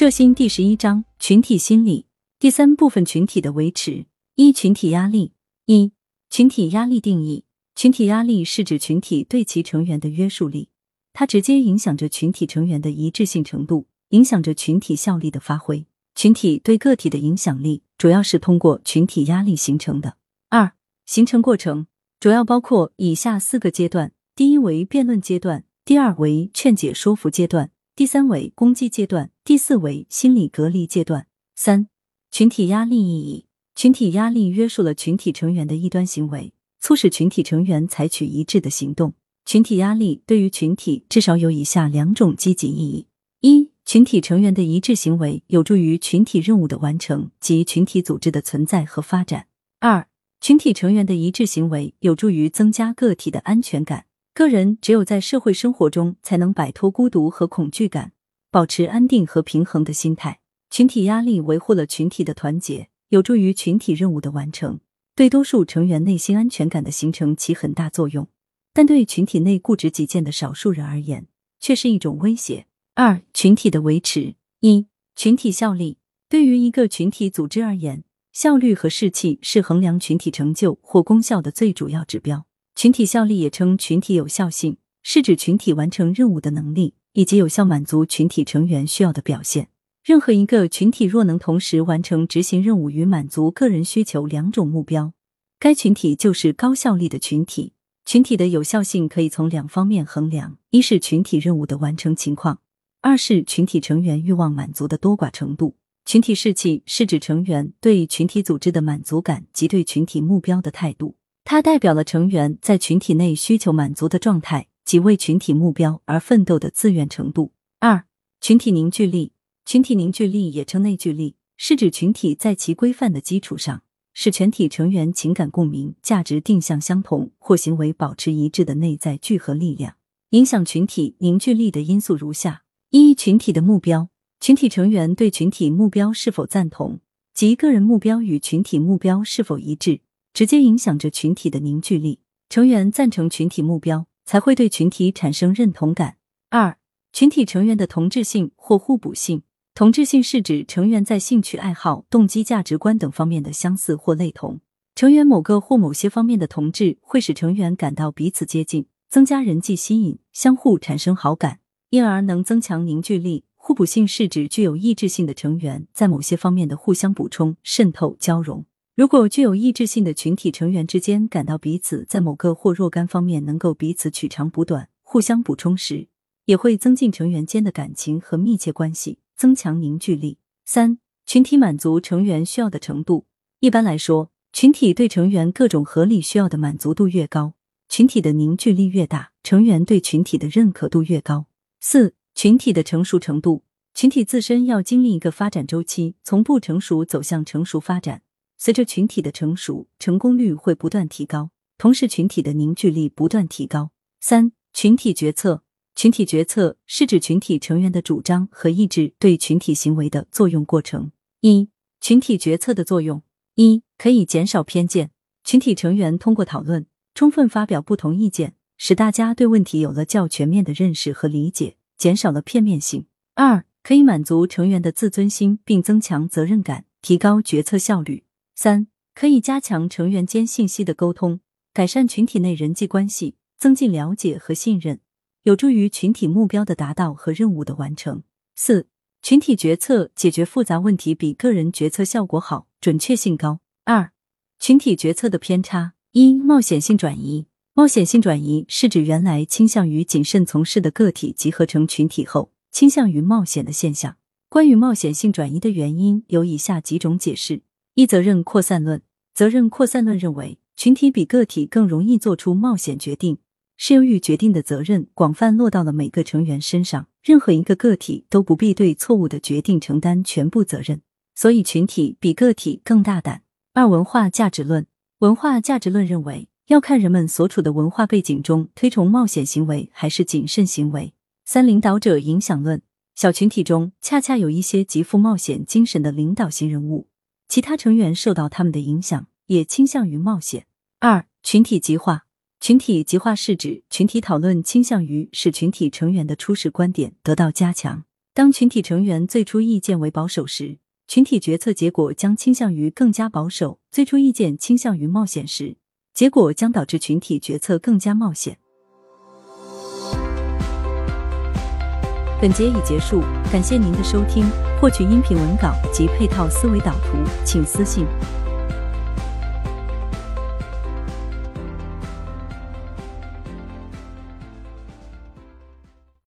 [0.00, 2.06] 摄心第十一章群体心理
[2.38, 5.32] 第三部分群体的维持一群体压力
[5.66, 5.92] 一
[6.30, 10.70] 群体压力定义群体压力是指群体对其成员的约束力，
[11.12, 15.84] 它直接影响着群体成员的一致性程度，影响着群体效力的发挥。
[16.14, 20.16] 群体对个体的影响力主要是通过群体压力形成的。
[20.48, 20.72] 二
[21.04, 21.86] 形成过程
[22.18, 27.70] 主要包括以下四个阶段：第一为辩论阶段，第二为劝解说服阶段。
[28.00, 31.26] 第三为攻击阶段，第四为心理隔离阶段。
[31.54, 31.86] 三、
[32.30, 39.12] 群体压力意义：群体压力约束了群体成员的异端行为，促使群体成员采取一致的行动。
[39.44, 43.06] 群体压力对于群体至少有以下两种积极意义：
[43.42, 49.42] 一、群体成员的一致行为有助于群体任务的完成及群体组织的存在和发展；
[49.80, 50.08] 二、
[50.40, 54.06] 群体成员的一致行为有助于增加个体的安全感。
[54.40, 58.12] 个人只有在社会生活中，才能摆脱孤独和恐惧感，
[58.50, 60.40] 保持安定和平衡的心态。
[60.70, 64.80] 群体压力维护了群体的团结，有助于群体任务的完成，
[65.14, 68.28] 对多数成员内心安全感的形成起很大作用。
[68.72, 71.26] 但对群体内固执己见的少数人而言，
[71.58, 72.64] 却是一种威胁。
[72.94, 74.36] 二、群体的维持。
[74.60, 75.98] 一、群体效力。
[76.30, 82.46] 对于一个群体组织而言，效率和士气是衡量群体成就或功效的最主要指标。
[82.74, 89.68] 群体效力也称群体有效性，是指群体完成任务的能力以及有效满足群体成员需要的表现。
[90.02, 95.12] 任何一个群体若能同时完成执行任务与满足个人需求两种目标，
[95.58, 97.74] 该群体就是高效力的群体。
[98.06, 102.60] 群体的有效性可以从两方面衡量：一是群体任务的完成情况，
[103.02, 105.76] 二是群体成员欲望满足的多寡程度。
[106.06, 111.16] 群体士气是指成员对群体组织的满足感及对群体目标的态度。
[111.44, 117.52] 它代表了成员在群体内需求满足的状态及为群体目标而奋斗的自愿程度。
[117.80, 118.04] 二、
[118.40, 119.32] 群体凝聚力，
[119.64, 123.82] 群体凝聚力也称内聚力，是指群体在其规范的基础上，
[124.12, 129.94] 使全体成员情感共鸣、价值定向相同或行为保持一致的内在聚合力量。
[130.30, 134.08] 影响群体凝聚力的因素如下：一、群体的目标，
[134.40, 137.00] 群体成员对群体目标是否赞同，
[137.34, 140.00] 即个人目标与群体目标是否一致。
[140.32, 142.20] 直接影响着群体的凝聚力。
[142.48, 146.16] 成员赞成群体目标，才会对群体产生认同感。
[146.48, 146.76] 二、
[147.12, 149.42] 群体成员的同质性或互补性。
[149.72, 154.60] 同质性是指成员在兴趣爱好、动机、价值观等方面的相似或类同。
[154.96, 161.60] 成员某个或某些方面的同质，会使成员感到彼此接近，增加人际吸引，相互产生好感，
[161.90, 163.44] 因而能增强凝聚力。
[163.56, 168.64] 互补性是指具有意志性的成员在某些方面的互相补充、渗透、交融。
[168.96, 176.08] 如果具有意志性的群体成员之间感到彼此在某个或若干方面能够彼此取长补短、互相补充时，
[176.44, 180.38] 也会增进成员间的感情和密切关系，增强凝聚力。
[180.64, 183.26] 三、群体满足成员需要的程度。
[183.60, 187.54] 一般来说，群体对成员各种合理需要的满足度越高，
[187.88, 191.46] 群体的凝聚力越大，成员对群体的认可度越高。
[191.80, 193.62] 四、群体的成熟程度。
[193.92, 198.22] 群体自身要经历一个发展周期，从不成熟走向成熟发展。
[198.62, 203.90] 随着群体的成熟，成功率会不断提高，同时群体的凝聚力不断提高。
[204.20, 205.62] 三、群体决策，
[205.94, 211.10] 群体决策是指群体成员的主张和意志对群体行为的作用过程。
[211.40, 211.70] 一、
[212.02, 213.22] 群体决策的作用：
[213.54, 215.10] 一、可以减少偏见，
[215.42, 216.84] 群体成员通过讨论，
[217.14, 223.06] 充分发表不同意见，使大家对问题有了较全面的认识和理解，减少了片面性。
[223.36, 228.24] 二、可以满足成员的自尊心，并增强责任感，提高决策效率。
[228.62, 231.40] 三、可以加强成员间信息的沟通，
[231.72, 235.00] 改善群体内人际关系，增进了解和信任，
[235.44, 238.22] 有助于群体目标的达到和任务的完成。
[238.54, 238.86] 四、
[239.22, 243.60] 群体决策解决复杂问题比个人决策效果好，准确性高。
[243.86, 244.12] 二、
[244.58, 247.46] 群体决策的偏差：一、冒险性转移。
[247.72, 254.18] 冒险性转移是指原来倾向于谨慎从事的个体集合成群体后，倾向于冒险的现象。
[254.50, 257.62] 关于冒险性转移的原因，有以下几种解释。
[257.94, 259.02] 一、责任扩散论。
[259.32, 263.38] 责任扩散论认为，群体比个体更容易做出冒险决定，
[263.76, 271.00] 是由于决定的责任广泛落到了每个成员身上，任何一个个体都不必对错误的决定承担全部责任，
[271.34, 273.42] 所以群体比个体更大胆。
[273.72, 274.86] 二、文化价值论。
[275.20, 281.12] 文化价值论认为，要看人们所处的文化背景中推崇冒险行为还是谨慎行为。
[281.44, 282.82] 三、领导者影响论。
[283.14, 287.08] 小群体中恰恰有一些极富冒险精神的领导型人物。
[287.50, 290.66] 其他成员受到他们的影响，也倾向于冒险。
[291.00, 292.26] 二、群体极化。
[292.60, 305.76] 群体极化是指群体讨论倾向于使群体成员的初始观点得到加强，当群体成员最初意见为保守时，群体决策结果将倾向于更加保守；最初意见倾向于冒险时，
[306.14, 308.58] 结果将导致群体决策更加冒险。
[312.40, 314.44] 本节已结束，感谢您的收听。
[314.80, 318.06] 获取音频文稿及配套思维导图，请私信。